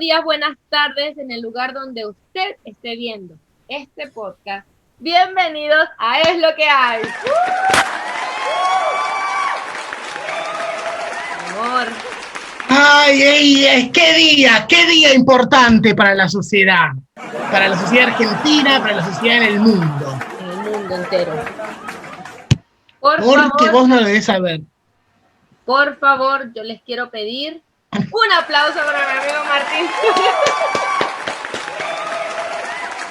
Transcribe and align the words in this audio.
días, 0.00 0.24
buenas 0.24 0.56
tardes 0.70 1.18
en 1.18 1.30
el 1.30 1.42
lugar 1.42 1.74
donde 1.74 2.06
usted 2.06 2.56
esté 2.64 2.96
viendo 2.96 3.34
este 3.68 4.08
podcast. 4.08 4.66
Bienvenidos 4.98 5.88
a 5.98 6.20
Es 6.22 6.40
lo 6.40 6.48
que 6.56 6.64
hay. 6.64 7.02
Amor. 11.50 11.86
Ay, 12.70 13.22
ey, 13.22 13.64
ey, 13.66 13.92
qué 13.92 14.14
día, 14.14 14.64
qué 14.66 14.86
día 14.86 15.12
importante 15.12 15.94
para 15.94 16.14
la 16.14 16.30
sociedad, 16.30 16.92
para 17.52 17.68
la 17.68 17.78
sociedad 17.78 18.08
argentina, 18.08 18.80
para 18.80 18.96
la 18.96 19.04
sociedad 19.04 19.36
en 19.36 19.42
el 19.42 19.60
mundo. 19.60 20.18
En 20.40 20.48
el 20.48 20.56
mundo 20.56 20.96
entero. 20.96 21.32
Por 23.00 23.16
Porque 23.22 23.66
favor, 23.66 23.72
vos 23.72 23.88
no 23.88 23.96
lo 23.96 24.06
debes 24.06 24.24
saber. 24.24 24.60
por 25.66 25.98
favor, 25.98 26.54
yo 26.54 26.62
les 26.62 26.80
quiero 26.80 27.10
pedir 27.10 27.62
un 27.92 28.32
aplauso 28.32 28.78
para 28.84 28.98
mi 28.98 29.18
amigo 29.18 29.44
Martín. 29.48 29.86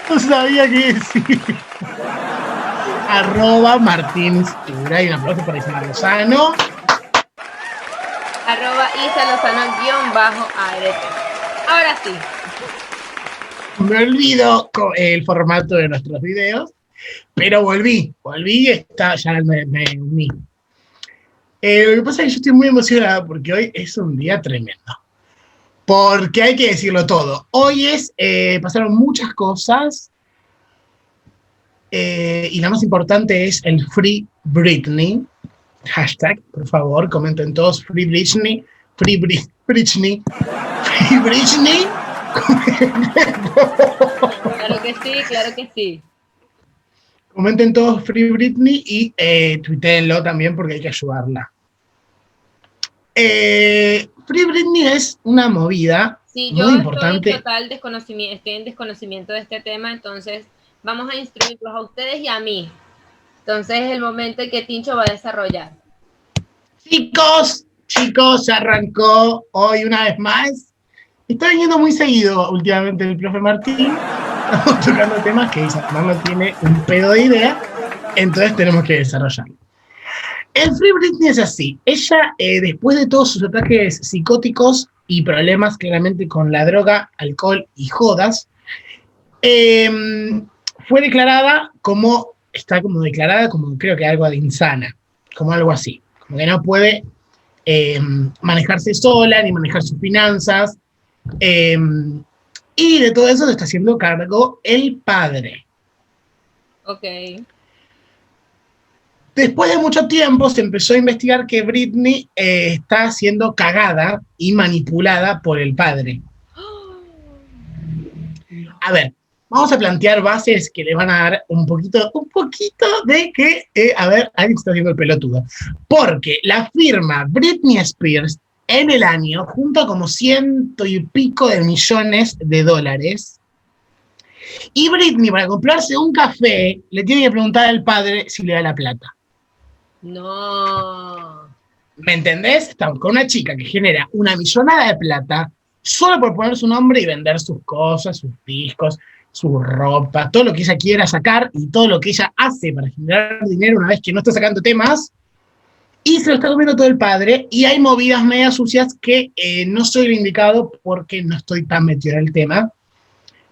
No 0.10 0.20
sabía 0.20 0.70
qué 0.70 0.94
decir. 0.94 1.40
Arroba 3.08 3.78
Martín 3.78 4.46
Segura 4.66 5.02
y 5.02 5.08
un 5.08 5.14
aplauso 5.14 5.46
para 5.46 5.58
Isabel 5.58 5.88
Lozano. 5.88 6.54
Arroba 8.48 8.90
Isa 8.96 9.32
Lozano 9.32 9.82
guion 9.82 10.14
bajo 10.14 10.48
ART. 10.58 10.96
Ahora 11.68 11.96
sí, 12.04 12.16
Me 13.80 13.98
olvido 14.04 14.72
el 14.96 15.24
formato 15.26 15.76
de 15.76 15.90
nuestros 15.90 16.22
videos, 16.22 16.72
pero 17.36 17.62
volví, 17.62 18.14
volví 18.24 18.68
y 18.68 18.72
está, 18.72 19.16
ya 19.16 19.34
me, 19.44 19.66
me 19.68 19.86
uní. 20.00 20.28
Eh, 21.62 21.86
lo 21.88 21.96
que 21.96 22.02
pasa 22.04 22.22
es 22.24 22.28
que 22.28 22.32
yo 22.32 22.36
estoy 22.38 22.52
muy 22.54 22.68
emocionada 22.68 23.26
porque 23.26 23.52
hoy 23.54 23.72
es 23.74 23.98
un 23.98 24.16
día 24.18 24.42
tremendo. 24.42 24.98
Porque 25.86 26.42
hay 26.44 26.56
que 26.56 26.68
decirlo 26.68 27.06
todo. 27.06 27.48
Hoy 27.52 27.86
es, 27.86 28.14
eh, 28.18 28.60
pasaron 28.62 28.96
muchas 28.96 29.34
cosas 29.34 30.12
eh, 31.92 32.48
y 32.52 32.60
la 32.62 32.70
más 32.70 32.84
importante 32.84 33.46
es 33.48 33.62
el 33.66 33.86
Free 33.88 34.26
Britney. 34.44 35.24
Hashtag, 35.86 36.40
por 36.52 36.68
favor, 36.68 37.10
comenten 37.10 37.54
todos 37.54 37.84
Free 37.84 38.06
Britney, 38.06 38.64
Free 38.98 39.20
Bri- 39.20 39.50
Britney, 39.66 40.22
Free 40.84 41.20
Britney. 41.20 41.86
claro 44.58 44.82
que 44.84 44.94
sí, 45.02 45.14
claro 45.28 45.56
que 45.56 45.70
sí. 45.74 46.02
Comenten 47.40 47.72
todos 47.72 48.04
Free 48.04 48.32
Britney 48.32 48.84
y 48.86 49.14
eh, 49.16 49.62
tuiteenlo 49.64 50.22
también 50.22 50.58
porque 50.58 50.74
hay 50.74 50.82
que 50.82 50.90
ayudarla. 50.90 51.50
Eh, 53.16 54.10
Free 54.28 54.44
Britney 54.44 54.88
es 54.88 55.18
una 55.24 55.48
movida 55.48 56.20
Sí, 56.26 56.52
muy 56.52 56.60
yo 56.60 56.70
importante. 56.70 57.30
estoy 57.30 57.32
en 57.32 57.38
total 57.38 57.70
desconocimiento, 57.70 58.36
estoy 58.36 58.52
en 58.56 58.66
desconocimiento 58.66 59.32
de 59.32 59.40
este 59.40 59.62
tema, 59.62 59.94
entonces 59.94 60.48
vamos 60.84 61.10
a 61.10 61.16
instruirlos 61.16 61.74
a 61.74 61.80
ustedes 61.80 62.20
y 62.20 62.28
a 62.28 62.42
mí. 62.42 62.70
Entonces 63.40 63.84
es 63.84 63.92
el 63.92 64.02
momento 64.02 64.42
en 64.42 64.50
que 64.52 64.64
Tincho 64.64 64.98
va 64.98 65.04
a 65.04 65.12
desarrollar. 65.14 65.72
Chicos, 66.84 67.64
chicos, 67.88 68.44
se 68.44 68.52
arrancó 68.52 69.46
hoy 69.54 69.86
una 69.86 70.04
vez 70.04 70.20
más. 70.20 70.74
Está 71.26 71.48
viniendo 71.48 71.80
muy 71.80 71.94
seguido 71.94 72.52
últimamente 72.52 73.06
el 73.06 73.16
profe 73.16 73.40
Martín. 73.40 73.98
Estamos 74.52 74.80
tocando 74.86 75.16
temas 75.18 75.52
que 75.52 75.66
Isabel 75.66 76.08
no 76.08 76.16
tiene 76.24 76.56
un 76.64 76.82
pedo 76.86 77.12
de 77.12 77.22
idea, 77.22 77.62
entonces 78.16 78.56
tenemos 78.56 78.84
que 78.84 78.94
desarrollarlo. 78.96 79.54
El 80.56 80.76
Free 80.76 80.92
Britney 80.92 81.30
es 81.30 81.38
así. 81.38 81.78
Ella, 81.86 82.34
eh, 82.40 82.60
después 82.60 82.98
de 82.98 83.06
todos 83.06 83.34
sus 83.34 83.44
ataques 83.44 83.98
psicóticos 83.98 84.88
y 85.08 85.22
problemas 85.22 85.78
claramente 85.78 86.28
con 86.28 86.52
la 86.52 86.66
droga, 86.66 87.12
alcohol 87.20 87.68
y 87.76 87.90
jodas, 87.90 88.48
eh, 89.44 90.42
fue 90.88 91.02
declarada 91.02 91.72
como, 91.82 92.30
está 92.52 92.82
como 92.82 93.02
declarada 93.02 93.50
como 93.50 93.78
creo 93.78 93.96
que 93.96 94.08
algo 94.08 94.28
de 94.28 94.38
insana, 94.38 94.96
como 95.36 95.52
algo 95.52 95.72
así, 95.72 96.02
como 96.26 96.40
que 96.40 96.48
no 96.48 96.62
puede 96.64 97.04
eh, 97.66 98.00
manejarse 98.42 98.96
sola 98.96 99.44
ni 99.44 99.52
manejar 99.52 99.84
sus 99.84 100.00
finanzas. 100.00 100.76
eh, 101.40 101.78
y 102.80 103.00
de 103.00 103.12
todo 103.12 103.28
eso 103.28 103.46
se 103.46 103.52
está 103.52 103.66
haciendo 103.66 103.98
cargo 103.98 104.62
el 104.64 105.02
padre. 105.04 105.66
Ok. 106.86 107.04
Después 109.36 109.70
de 109.70 109.78
mucho 109.78 110.08
tiempo 110.08 110.50
se 110.50 110.62
empezó 110.62 110.94
a 110.94 110.98
investigar 110.98 111.46
que 111.46 111.62
Britney 111.62 112.28
eh, 112.36 112.74
está 112.74 113.12
siendo 113.12 113.54
cagada 113.54 114.22
y 114.38 114.54
manipulada 114.54 115.42
por 115.42 115.60
el 115.60 115.76
padre. 115.76 116.22
A 118.82 118.94
ver, 118.94 119.14
vamos 119.50 119.74
a 119.74 119.78
plantear 119.78 120.22
bases 120.22 120.72
que 120.74 120.86
le 120.86 120.96
van 120.96 121.10
a 121.10 121.20
dar 121.20 121.44
un 121.50 121.66
poquito, 121.66 122.10
un 122.14 122.30
poquito 122.30 122.86
de 123.06 123.34
que, 123.34 123.66
eh, 123.76 123.94
a 123.98 124.08
ver, 124.08 124.32
alguien 124.36 124.58
está 124.58 124.72
haciendo 124.72 124.92
el 124.92 124.96
pelotudo. 124.96 125.44
Porque 125.88 126.38
la 126.44 126.72
firma 126.74 127.26
Britney 127.28 127.78
Spears 127.78 128.40
en 128.70 128.92
el 128.92 129.04
año 129.04 129.46
junta 129.48 129.88
como 129.88 130.08
ciento 130.08 130.86
y 130.86 131.00
pico 131.00 131.48
de 131.48 131.62
millones 131.62 132.38
de 132.40 132.64
dólares. 132.64 133.40
Y 134.74 134.90
Britney, 134.90 135.32
para 135.32 135.48
comprarse 135.48 135.98
un 135.98 136.14
café, 136.14 136.80
le 136.92 137.04
tiene 137.04 137.24
que 137.24 137.32
preguntar 137.32 137.68
al 137.68 137.84
padre 137.84 138.30
si 138.30 138.44
le 138.44 138.54
da 138.54 138.62
la 138.62 138.76
plata. 138.76 139.16
No. 140.04 141.50
¿Me 141.98 142.14
entendés? 142.14 142.70
Estamos 142.70 143.00
con 143.00 143.12
una 143.12 143.26
chica 143.26 143.56
que 143.56 143.66
genera 143.66 144.08
una 144.14 144.36
millonada 144.36 144.88
de 144.88 144.98
plata 144.98 145.52
solo 145.82 146.20
por 146.20 146.36
poner 146.36 146.56
su 146.56 146.68
nombre 146.68 147.02
y 147.02 147.08
vender 147.08 147.40
sus 147.40 147.64
cosas, 147.66 148.18
sus 148.18 148.32
discos, 148.46 149.00
su 149.32 149.60
ropa, 149.60 150.30
todo 150.30 150.44
lo 150.44 150.54
que 150.54 150.62
ella 150.62 150.78
quiera 150.78 151.08
sacar 151.08 151.50
y 151.54 151.68
todo 151.68 151.88
lo 151.88 152.00
que 152.00 152.10
ella 152.10 152.32
hace 152.38 152.72
para 152.72 152.90
generar 152.90 153.48
dinero 153.48 153.80
una 153.80 153.88
vez 153.88 154.02
que 154.04 154.14
no 154.14 154.20
está 154.20 154.32
sacando 154.32 154.62
temas. 154.62 155.12
Y 156.10 156.20
se 156.22 156.32
lo 156.32 156.36
está 156.38 156.48
comiendo 156.48 156.76
todo 156.76 156.88
el 156.88 156.98
padre. 156.98 157.48
Y 157.52 157.66
hay 157.66 157.80
movidas 157.80 158.24
media 158.24 158.50
sucias 158.50 158.96
que 159.00 159.32
eh, 159.36 159.64
no 159.68 159.86
soy 159.86 160.08
el 160.08 160.14
indicado 160.14 160.72
porque 160.82 161.22
no 161.22 161.38
estoy 161.38 161.66
tan 161.66 161.86
metido 161.86 162.18
en 162.18 162.26
el 162.26 162.34
tema. 162.34 162.74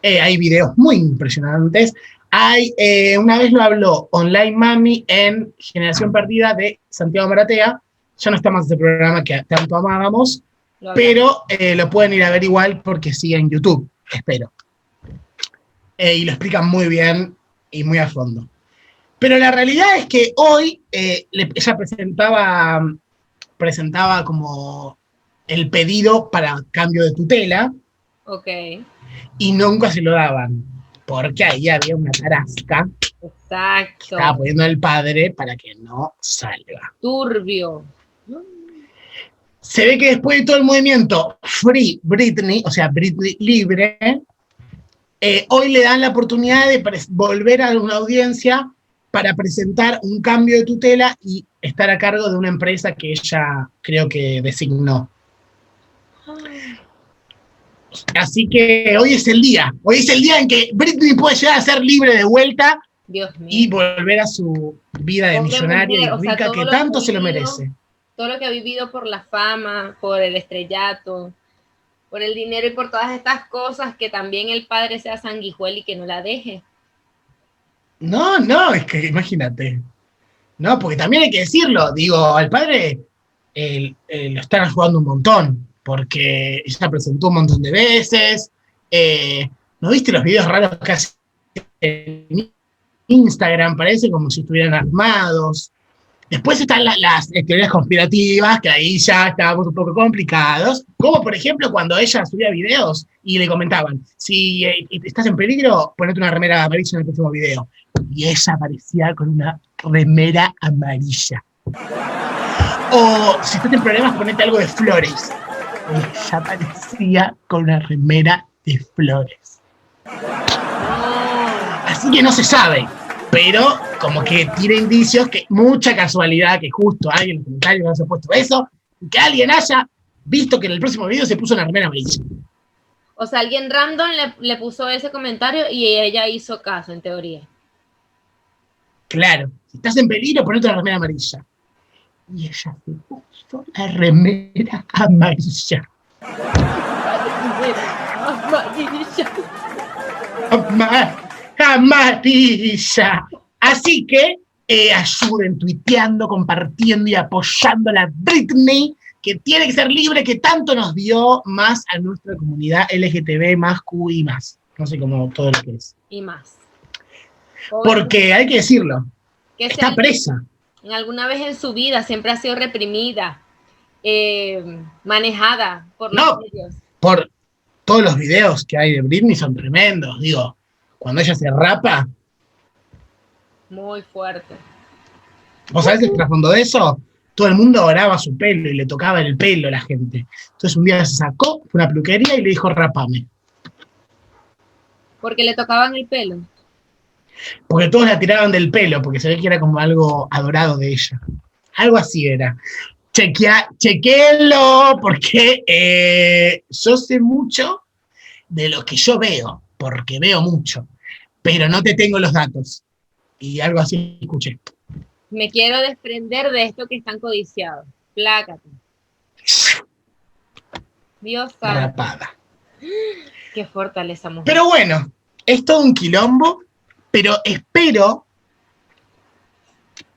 Eh, 0.01 0.19
hay 0.19 0.37
videos 0.37 0.75
muy 0.75 0.95
impresionantes. 0.95 1.93
Hay, 2.31 2.73
eh, 2.79 3.15
una 3.19 3.37
vez 3.37 3.51
lo 3.51 3.61
habló 3.61 4.09
Online 4.11 4.57
Mami 4.57 5.05
en 5.07 5.53
Generación 5.59 6.11
Perdida 6.11 6.55
de 6.55 6.79
Santiago 6.89 7.29
Maratea. 7.29 7.79
Ya 8.17 8.31
no 8.31 8.37
está 8.37 8.49
más 8.49 8.65
ese 8.65 8.75
programa 8.75 9.23
que 9.23 9.39
tanto 9.47 9.75
amábamos, 9.75 10.41
Lo 10.79 10.95
pero 10.95 11.43
lo 11.75 11.89
pueden 11.91 12.13
ir 12.13 12.23
a 12.23 12.31
ver 12.31 12.43
igual 12.43 12.81
porque 12.81 13.13
sigue 13.13 13.35
en 13.35 13.51
YouTube, 13.51 13.87
espero. 14.11 14.51
Y 15.99 16.25
lo 16.25 16.31
explican 16.31 16.67
muy 16.67 16.87
bien 16.87 17.35
y 17.69 17.83
muy 17.83 17.99
a 17.99 18.07
fondo. 18.07 18.49
Pero 19.19 19.37
la 19.39 19.51
realidad 19.51 19.97
es 19.97 20.05
que 20.05 20.33
hoy 20.35 20.81
eh, 20.91 21.27
ella 21.31 21.75
presentaba, 21.77 22.81
presentaba 23.57 24.23
como 24.23 24.97
el 25.47 25.69
pedido 25.69 26.29
para 26.29 26.63
cambio 26.71 27.03
de 27.03 27.13
tutela 27.13 27.73
Ok. 28.25 28.47
y 29.39 29.51
nunca 29.53 29.91
se 29.91 30.01
lo 30.01 30.11
daban, 30.11 30.63
porque 31.05 31.43
ahí 31.45 31.69
había 31.69 31.95
una 31.95 32.11
tarasca 32.11 32.87
que 32.99 33.27
Exacto. 33.27 34.17
estaba 34.17 34.37
poniendo 34.37 34.65
el 34.65 34.79
padre 34.79 35.31
para 35.31 35.55
que 35.55 35.73
no 35.75 36.13
salga. 36.19 36.93
Turbio. 37.01 37.83
Se 39.61 39.85
ve 39.85 39.97
que 39.97 40.11
después 40.11 40.39
de 40.39 40.45
todo 40.45 40.57
el 40.57 40.63
movimiento 40.63 41.39
Free 41.43 41.99
Britney, 42.03 42.63
o 42.65 42.71
sea, 42.71 42.87
Britney 42.89 43.35
libre, 43.39 43.97
eh, 45.19 45.45
hoy 45.49 45.71
le 45.71 45.83
dan 45.83 46.01
la 46.01 46.09
oportunidad 46.09 46.67
de 46.69 46.83
volver 47.09 47.61
a 47.61 47.71
una 47.71 47.95
audiencia 47.95 48.71
para 49.21 49.33
presentar 49.33 49.99
un 50.03 50.21
cambio 50.21 50.57
de 50.57 50.65
tutela 50.65 51.15
y 51.21 51.45
estar 51.61 51.89
a 51.89 51.97
cargo 51.97 52.29
de 52.29 52.37
una 52.37 52.49
empresa 52.49 52.93
que 52.93 53.11
ella 53.11 53.69
creo 53.81 54.07
que 54.07 54.41
designó. 54.43 55.09
Así 58.15 58.47
que 58.47 58.95
hoy 58.99 59.13
es 59.13 59.27
el 59.27 59.41
día, 59.41 59.73
hoy 59.83 59.97
es 59.97 60.09
el 60.09 60.21
día 60.21 60.39
en 60.39 60.47
que 60.47 60.69
Britney 60.73 61.15
puede 61.15 61.35
llegar 61.35 61.57
a 61.57 61.61
ser 61.61 61.81
libre 61.81 62.15
de 62.15 62.25
vuelta 62.25 62.79
Dios 63.07 63.37
mío. 63.39 63.47
y 63.49 63.67
volver 63.67 64.19
a 64.19 64.27
su 64.27 64.77
vida 64.99 65.27
de 65.27 65.41
millonaria 65.41 65.99
y 65.99 66.09
o 66.09 66.19
sea, 66.19 66.31
rica 66.35 66.51
que 66.51 66.65
tanto 66.65 67.01
se 67.01 67.13
lo 67.13 67.21
merece. 67.21 67.71
todo 68.15 68.27
lo 68.27 68.37
que 68.37 68.45
ha 68.45 68.51
vivido 68.51 68.91
por 68.91 69.07
la 69.07 69.23
fama, 69.23 69.97
por 69.99 70.21
el 70.21 70.35
estrellato, 70.35 71.33
por 72.09 72.21
el 72.21 72.35
dinero 72.35 72.67
y 72.67 72.71
por 72.71 72.91
todas 72.91 73.11
estas 73.11 73.47
cosas, 73.47 73.95
que 73.95 74.09
también 74.09 74.49
el 74.49 74.67
padre 74.67 74.99
sea 74.99 75.17
sanguijuel 75.17 75.79
y 75.79 75.83
que 75.83 75.95
no 75.95 76.05
la 76.05 76.21
deje. 76.21 76.61
No, 77.99 78.39
no, 78.39 78.73
es 78.73 78.85
que 78.85 79.07
imagínate. 79.07 79.81
No, 80.59 80.79
porque 80.79 80.97
también 80.97 81.23
hay 81.23 81.29
que 81.29 81.39
decirlo, 81.41 81.91
digo, 81.93 82.35
al 82.35 82.49
padre 82.49 82.99
eh, 83.53 83.93
lo 84.07 84.41
están 84.41 84.65
ayudando 84.65 84.99
un 84.99 85.05
montón, 85.05 85.67
porque 85.83 86.63
ella 86.65 86.89
presentó 86.89 87.27
un 87.27 87.35
montón 87.35 87.61
de 87.61 87.71
veces. 87.71 88.51
eh, 88.91 89.49
¿No 89.79 89.91
viste 89.91 90.11
los 90.11 90.23
videos 90.23 90.45
raros 90.45 90.77
que 90.79 90.91
hace 90.91 91.13
en 91.81 92.51
Instagram? 93.07 93.77
Parece 93.77 94.09
como 94.09 94.29
si 94.29 94.41
estuvieran 94.41 94.73
armados. 94.73 95.71
Después 96.29 96.59
están 96.59 96.83
las 96.83 97.29
teorías 97.29 97.69
conspirativas, 97.69 98.59
que 98.59 98.69
ahí 98.69 98.97
ya 98.97 99.29
estábamos 99.29 99.67
un 99.67 99.73
poco 99.73 99.93
complicados, 99.93 100.83
como 100.97 101.21
por 101.21 101.33
ejemplo 101.33 101.71
cuando 101.71 101.97
ella 101.97 102.25
subía 102.25 102.51
videos 102.51 103.07
y 103.23 103.39
le 103.39 103.47
comentaban, 103.47 104.01
si 104.17 104.65
eh, 104.65 104.87
estás 105.03 105.25
en 105.25 105.37
peligro, 105.37 105.93
ponete 105.97 106.19
una 106.19 106.31
remera 106.31 106.65
amarilla 106.65 106.97
en 106.97 106.99
el 106.99 107.05
próximo 107.05 107.31
video. 107.31 107.69
Y 108.11 108.27
ella 108.27 108.53
aparecía 108.53 109.15
con 109.15 109.29
una 109.29 109.59
remera 109.77 110.53
amarilla. 110.61 111.43
O 112.91 113.37
si 113.41 113.57
estás 113.57 113.71
en 113.71 113.81
problemas, 113.81 114.15
ponete 114.15 114.43
algo 114.43 114.57
de 114.57 114.67
flores. 114.67 115.31
Ella 115.89 116.37
aparecía 116.37 117.35
con 117.47 117.63
una 117.63 117.79
remera 117.79 118.45
de 118.65 118.79
flores. 118.95 119.61
Así 121.85 122.11
que 122.11 122.21
no 122.21 122.31
se 122.33 122.43
sabe 122.43 122.85
pero 123.31 123.79
como 123.99 124.23
que 124.23 124.49
tiene 124.57 124.75
indicios 124.75 125.27
que 125.29 125.45
mucha 125.49 125.95
casualidad 125.95 126.59
que 126.59 126.69
justo 126.69 127.09
alguien 127.11 127.37
en 127.37 127.37
los 127.37 127.45
comentarios 127.45 127.99
haya 127.99 128.07
puesto 128.07 128.31
eso 128.33 128.69
y 129.01 129.09
que 129.09 129.19
alguien 129.19 129.51
haya 129.51 129.87
visto 130.25 130.59
que 130.59 130.67
en 130.67 130.73
el 130.73 130.79
próximo 130.79 131.07
video 131.07 131.25
se 131.25 131.37
puso 131.37 131.53
una 131.53 131.65
remera 131.65 131.87
amarilla. 131.87 132.23
O 133.15 133.25
sea, 133.25 133.39
alguien 133.39 133.69
random 133.69 134.09
le, 134.39 134.57
puso 134.57 134.87
ese 134.89 135.09
comentario 135.09 135.65
y 135.71 135.87
ella 135.87 136.27
hizo 136.27 136.61
caso, 136.61 136.91
en 136.91 137.01
teoría. 137.01 137.47
Claro, 139.07 139.49
si 139.67 139.77
estás 139.77 139.97
en 139.97 140.07
peligro, 140.07 140.43
ponete 140.43 140.67
una 140.67 140.75
remera 140.77 140.97
amarilla. 140.97 141.43
Y 142.35 142.45
ella 142.45 142.53
se 142.85 142.91
puso 143.07 143.65
la 143.75 143.87
remera 143.87 144.85
amarilla. 144.93 145.89
Amarilla 148.39 148.91
amarilla. 150.51 151.26
Así 153.59 154.05
que 154.05 154.37
eh, 154.67 154.93
ayuden 154.93 155.57
tuiteando, 155.57 156.27
compartiendo 156.27 157.09
y 157.09 157.15
apoyando 157.15 157.89
a 157.89 157.93
la 157.93 158.11
Britney, 158.13 158.95
que 159.21 159.35
tiene 159.35 159.67
que 159.67 159.73
ser 159.73 159.89
libre, 159.89 160.23
que 160.23 160.39
tanto 160.39 160.75
nos 160.75 160.93
dio 160.93 161.41
más 161.45 161.83
a 161.93 161.99
nuestra 161.99 162.35
comunidad 162.35 162.85
LGTB, 162.91 163.57
más 163.57 163.81
Q 163.81 164.11
y 164.11 164.23
más. 164.23 164.59
No 164.77 164.85
sé 164.85 164.99
cómo 164.99 165.29
todo 165.33 165.51
lo 165.51 165.61
que 165.61 165.75
es. 165.75 165.95
Y 166.09 166.21
más. 166.21 166.57
Porque 167.83 168.33
hay 168.33 168.45
que 168.45 168.55
decirlo. 168.55 169.05
está 169.57 169.95
presa. 169.95 170.43
En 170.83 170.91
alguna 170.91 171.27
vez 171.27 171.41
en 171.41 171.55
su 171.55 171.73
vida 171.73 172.03
siempre 172.03 172.31
ha 172.31 172.37
sido 172.37 172.55
reprimida, 172.55 173.41
eh, 174.03 174.63
manejada 175.03 175.87
por 175.97 176.13
los 176.13 176.23
no, 176.23 176.39
Por 176.99 177.29
todos 177.83 178.03
los 178.03 178.15
videos 178.17 178.63
que 178.65 178.77
hay 178.77 178.93
de 178.93 179.01
Britney 179.01 179.35
son 179.35 179.55
tremendos. 179.55 180.19
Digo, 180.19 180.55
cuando 180.99 181.21
ella 181.21 181.35
se 181.35 181.49
rapa. 181.49 182.07
Muy 183.69 184.01
fuerte. 184.01 184.55
¿Vos 185.71 185.85
sabés 185.85 186.01
el 186.03 186.13
trasfondo 186.13 186.49
de 186.49 186.61
eso? 186.61 186.99
Todo 187.35 187.47
el 187.47 187.55
mundo 187.55 187.85
oraba 187.85 188.17
su 188.17 188.35
pelo 188.35 188.69
y 188.69 188.73
le 188.73 188.85
tocaba 188.85 189.21
el 189.21 189.37
pelo 189.37 189.67
a 189.67 189.71
la 189.71 189.81
gente. 189.81 190.25
Entonces 190.53 190.75
un 190.75 190.85
día 190.85 191.05
se 191.05 191.15
sacó, 191.15 191.61
fue 191.69 191.81
una 191.81 191.87
peluquería 191.87 192.35
y 192.35 192.41
le 192.41 192.49
dijo, 192.49 192.69
rapame. 192.69 193.27
Porque 195.21 195.43
le 195.43 195.53
tocaban 195.53 195.95
el 195.95 196.07
pelo. 196.07 196.39
Porque 197.67 197.89
todos 197.89 198.05
la 198.07 198.17
tiraban 198.17 198.51
del 198.51 198.71
pelo, 198.71 199.01
porque 199.01 199.19
se 199.19 199.29
ve 199.29 199.37
que 199.37 199.47
era 199.47 199.59
como 199.59 199.77
algo 199.77 200.27
adorado 200.31 200.77
de 200.77 200.89
ella. 200.89 201.21
Algo 201.75 201.97
así 201.97 202.27
era. 202.27 202.57
Chequea, 203.13 203.69
chequélo, 203.77 204.97
porque 205.01 205.63
eh, 205.67 206.63
yo 206.69 206.97
sé 206.97 207.19
mucho 207.19 207.81
de 208.49 208.69
lo 208.69 208.83
que 208.85 208.95
yo 208.95 209.19
veo 209.19 209.61
porque 209.77 210.19
veo 210.19 210.41
mucho, 210.41 210.87
pero 211.41 211.69
no 211.69 211.81
te 211.81 211.93
tengo 211.93 212.19
los 212.19 212.33
datos. 212.33 212.83
Y 213.39 213.59
algo 213.59 213.79
así 213.79 214.17
escuché. 214.21 214.59
Me 215.29 215.49
quiero 215.49 215.79
desprender 215.81 216.51
de 216.51 216.63
esto 216.65 216.87
que 216.87 216.97
están 216.97 217.19
codiciados. 217.19 217.85
Plácate. 218.15 218.69
Dios 221.21 221.53
Rapada. 221.61 222.35
Qué 223.53 223.65
fortaleza 223.65 224.29
mujer. 224.29 224.45
Pero 224.45 224.65
bueno, 224.65 225.11
es 225.45 225.65
todo 225.65 225.81
un 225.81 225.93
quilombo, 225.93 226.61
pero 227.11 227.37
espero 227.43 228.25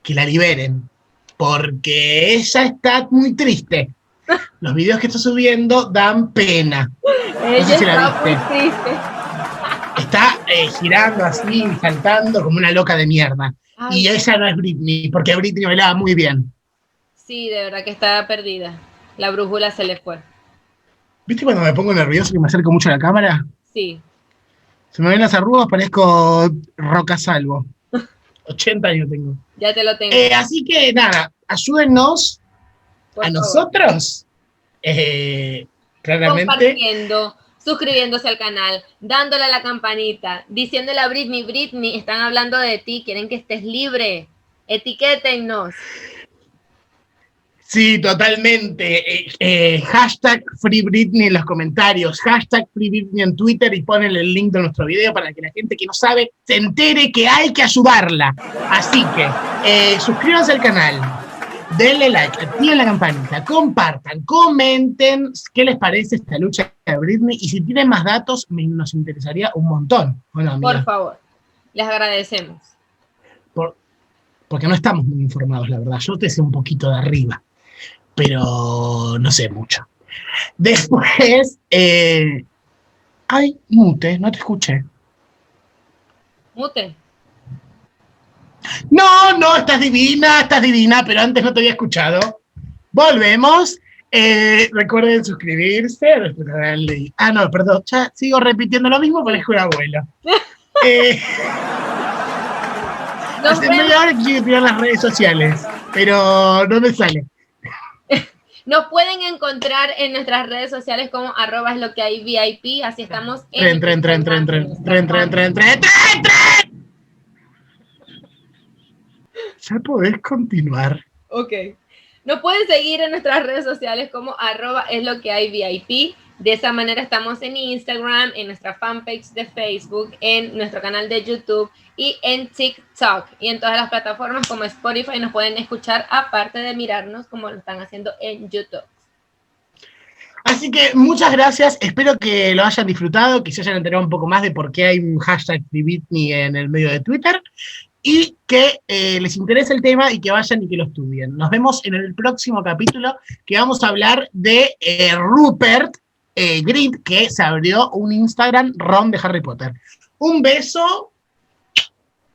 que 0.01 0.13
la 0.13 0.25
liberen, 0.25 0.89
porque 1.37 2.35
ella 2.35 2.63
está 2.63 3.07
muy 3.11 3.33
triste. 3.35 3.93
Los 4.61 4.73
videos 4.73 4.99
que 4.99 5.07
está 5.07 5.19
subiendo 5.19 5.85
dan 5.85 6.31
pena. 6.31 6.91
ella 7.43 7.75
está 7.75 8.21
muy 8.23 8.35
triste 8.35 9.10
está 10.11 10.39
eh, 10.47 10.67
girando 10.81 11.23
así, 11.23 11.63
saltando 11.79 12.43
como 12.43 12.57
una 12.57 12.71
loca 12.71 12.97
de 12.97 13.07
mierda. 13.07 13.53
y 13.91 14.07
esa 14.07 14.35
no 14.37 14.45
es 14.45 14.55
Britney, 14.57 15.09
porque 15.09 15.35
Britney 15.37 15.63
bailaba 15.63 15.93
muy 15.93 16.13
bien. 16.13 16.51
Sí, 17.15 17.49
de 17.49 17.63
verdad 17.63 17.83
que 17.85 17.91
estaba 17.91 18.27
perdida. 18.27 18.77
La 19.17 19.31
brújula 19.31 19.71
se 19.71 19.85
le 19.85 19.97
fue. 19.97 20.19
¿Viste 21.25 21.45
cuando 21.45 21.63
me 21.63 21.73
pongo 21.73 21.93
nervioso 21.93 22.35
y 22.35 22.39
me 22.39 22.47
acerco 22.47 22.71
mucho 22.71 22.89
a 22.89 22.93
la 22.93 22.99
cámara? 22.99 23.45
Sí. 23.73 24.01
Se 24.89 25.01
me 25.01 25.09
ven 25.09 25.21
las 25.21 25.33
arrugas, 25.33 25.67
parezco 25.69 26.49
Roca 26.75 27.17
Salvo. 27.17 27.65
80 28.43 28.87
años 28.89 29.09
tengo. 29.09 29.35
Ya 29.55 29.73
te 29.73 29.83
lo 29.83 29.97
tengo. 29.97 30.13
Eh, 30.13 30.33
así 30.33 30.65
que 30.65 30.91
nada, 30.91 31.31
ayúdennos 31.47 32.41
a 33.21 33.29
nosotros. 33.29 34.25
Eh, 34.83 35.65
claramente. 36.01 36.47
Compartiendo, 36.47 37.35
suscribiéndose 37.63 38.27
al 38.27 38.37
canal, 38.37 38.83
dándole 38.99 39.43
a 39.43 39.49
la 39.49 39.61
campanita, 39.61 40.45
diciéndole 40.49 40.99
a 40.99 41.07
Britney, 41.07 41.43
Britney, 41.43 41.97
están 41.97 42.21
hablando 42.21 42.57
de 42.57 42.77
ti, 42.79 43.03
quieren 43.05 43.29
que 43.29 43.35
estés 43.35 43.63
libre, 43.63 44.27
etiquétennos. 44.67 45.75
Sí, 47.71 47.99
totalmente. 47.99 48.97
Eh, 48.97 49.31
eh, 49.39 49.81
hashtag 49.87 50.43
Free 50.59 50.81
Britney 50.81 51.27
en 51.27 51.33
los 51.35 51.45
comentarios, 51.45 52.19
hashtag 52.19 52.67
Free 52.73 52.89
Britney 52.89 53.23
en 53.23 53.33
Twitter 53.33 53.73
y 53.73 53.81
ponen 53.81 54.13
el 54.13 54.33
link 54.33 54.51
de 54.51 54.59
nuestro 54.59 54.85
video 54.87 55.13
para 55.13 55.31
que 55.31 55.41
la 55.41 55.51
gente 55.55 55.77
que 55.77 55.85
no 55.85 55.93
sabe 55.93 56.31
se 56.45 56.57
entere 56.57 57.13
que 57.13 57.29
hay 57.29 57.53
que 57.53 57.63
ayudarla. 57.63 58.35
Así 58.69 59.05
que 59.15 59.25
eh, 59.63 59.97
suscríbanse 60.01 60.51
al 60.51 60.61
canal, 60.61 61.20
denle 61.77 62.09
like, 62.09 62.37
activen 62.39 62.77
la 62.77 62.85
campanita, 62.85 63.43
compartan, 63.45 64.21
comenten 64.23 65.31
qué 65.53 65.63
les 65.63 65.77
parece 65.77 66.15
esta 66.17 66.37
lucha 66.37 66.73
de 66.85 66.97
Britney 66.97 67.37
y 67.39 67.49
si 67.49 67.61
tienen 67.61 67.87
más 67.87 68.03
datos 68.03 68.45
nos 68.49 68.93
interesaría 68.93 69.51
un 69.55 69.65
montón. 69.65 70.21
Por 70.33 70.83
favor, 70.83 71.19
les 71.73 71.87
agradecemos. 71.87 72.61
porque 74.47 74.67
no 74.67 74.75
estamos 74.75 75.05
muy 75.05 75.21
informados, 75.21 75.69
la 75.69 75.79
verdad. 75.79 75.99
Yo 75.99 76.17
te 76.17 76.29
sé 76.29 76.41
un 76.41 76.51
poquito 76.51 76.89
de 76.89 76.97
arriba, 76.97 77.41
pero 78.15 79.17
no 79.17 79.31
sé 79.31 79.49
mucho. 79.49 79.87
Después, 80.57 81.57
eh, 81.69 82.43
ay, 83.29 83.57
mute, 83.69 84.19
no 84.19 84.29
te 84.29 84.39
escuché. 84.39 84.83
Mute. 86.53 86.95
No, 88.89 89.37
no, 89.37 89.57
estás 89.57 89.79
divina, 89.79 90.41
estás 90.41 90.61
divina, 90.61 91.03
pero 91.05 91.21
antes 91.21 91.43
no 91.43 91.53
te 91.53 91.59
había 91.61 91.71
escuchado. 91.71 92.41
Volvemos. 92.91 93.77
Eh, 94.13 94.69
recuerden 94.73 95.23
suscribirse 95.23 96.11
a 96.11 96.19
nuestro 96.19 96.43
canal 96.45 96.85
Ah, 97.15 97.31
no, 97.31 97.49
perdón, 97.49 97.81
ya 97.85 98.11
sigo 98.13 98.41
repitiendo 98.41 98.89
lo 98.89 98.99
mismo, 98.99 99.23
parezco 99.23 99.53
un 99.53 99.59
abuelo. 99.59 100.01
eh, 100.85 101.21
hace 103.49 103.69
media 103.69 104.01
hora 104.01 104.13
que 104.17 104.23
quiero 104.23 104.43
tirar 104.43 104.61
las 104.63 104.77
redes 104.81 104.99
sociales, 104.99 105.65
pero 105.93 106.67
no 106.67 106.81
me 106.81 106.91
sale. 106.91 107.25
Nos 108.65 108.87
pueden 108.87 109.21
encontrar 109.21 109.89
en 109.97 110.13
nuestras 110.13 110.47
redes 110.47 110.69
sociales 110.69 111.09
como 111.09 111.33
arroba 111.35 111.73
es 111.73 111.79
lo 111.79 111.93
que 111.93 112.03
hay 112.03 112.23
VIP, 112.23 112.83
así 112.83 113.01
estamos 113.01 113.41
en... 113.51 113.79
Tren, 113.79 113.79
tren, 113.79 114.01
tren, 114.01 114.23
tren, 114.23 114.45
tren, 114.45 114.83
tren, 114.83 115.07
tren, 115.07 115.29
tren, 115.29 115.53
tren, 115.53 115.81
tren, 115.81 115.81
ya 119.61 119.79
podés 119.79 120.19
continuar. 120.21 121.03
Ok. 121.29 121.53
Nos 122.23 122.39
pueden 122.39 122.67
seguir 122.67 123.01
en 123.01 123.11
nuestras 123.11 123.43
redes 123.43 123.65
sociales 123.65 124.09
como 124.11 124.35
arroba 124.37 124.85
es 124.89 125.03
lo 125.03 125.21
que 125.21 125.31
hay 125.31 125.49
VIP. 125.49 126.15
De 126.37 126.53
esa 126.53 126.73
manera 126.73 127.01
estamos 127.01 127.41
en 127.43 127.55
Instagram, 127.55 128.31
en 128.35 128.47
nuestra 128.47 128.73
fanpage 128.73 129.29
de 129.33 129.45
Facebook, 129.45 130.15
en 130.21 130.57
nuestro 130.57 130.81
canal 130.81 131.07
de 131.07 131.23
YouTube 131.23 131.69
y 131.95 132.17
en 132.23 132.47
TikTok. 132.47 133.27
Y 133.39 133.49
en 133.49 133.59
todas 133.59 133.77
las 133.77 133.89
plataformas 133.89 134.47
como 134.47 134.63
Spotify 134.63 135.19
nos 135.19 135.31
pueden 135.31 135.57
escuchar 135.57 136.07
aparte 136.09 136.59
de 136.59 136.75
mirarnos 136.75 137.27
como 137.27 137.49
lo 137.49 137.57
están 137.57 137.79
haciendo 137.79 138.11
en 138.19 138.49
YouTube. 138.49 138.83
Así 140.43 140.71
que 140.71 140.95
muchas 140.95 141.31
gracias, 141.31 141.77
espero 141.79 142.17
que 142.17 142.55
lo 142.55 142.63
hayan 142.63 142.87
disfrutado, 142.87 143.43
que 143.43 143.51
se 143.51 143.61
hayan 143.61 143.77
enterado 143.77 144.03
un 144.03 144.09
poco 144.09 144.25
más 144.25 144.41
de 144.41 144.49
por 144.49 144.71
qué 144.71 144.85
hay 144.85 144.99
un 144.99 145.19
hashtag 145.19 145.61
Britney 145.69 146.33
en 146.33 146.55
el 146.55 146.69
medio 146.69 146.89
de 146.89 146.99
Twitter 146.99 147.39
y 148.03 148.37
que 148.47 148.79
eh, 148.87 149.19
les 149.21 149.37
interese 149.37 149.73
el 149.73 149.81
tema 149.81 150.11
y 150.11 150.19
que 150.19 150.31
vayan 150.31 150.63
y 150.63 150.67
que 150.67 150.77
lo 150.77 150.85
estudien. 150.85 151.37
Nos 151.37 151.49
vemos 151.49 151.81
en 151.85 151.93
el 151.93 152.15
próximo 152.15 152.63
capítulo 152.63 153.15
que 153.45 153.57
vamos 153.57 153.83
a 153.83 153.89
hablar 153.89 154.29
de 154.33 154.75
eh, 154.79 155.15
Rupert 155.15 155.97
eh, 156.35 156.61
Grid, 156.61 156.97
que 157.03 157.29
se 157.29 157.43
abrió 157.43 157.89
un 157.91 158.11
Instagram 158.11 158.73
ROM 158.77 159.11
de 159.11 159.19
Harry 159.21 159.41
Potter. 159.41 159.73
Un 160.17 160.41
beso 160.41 161.10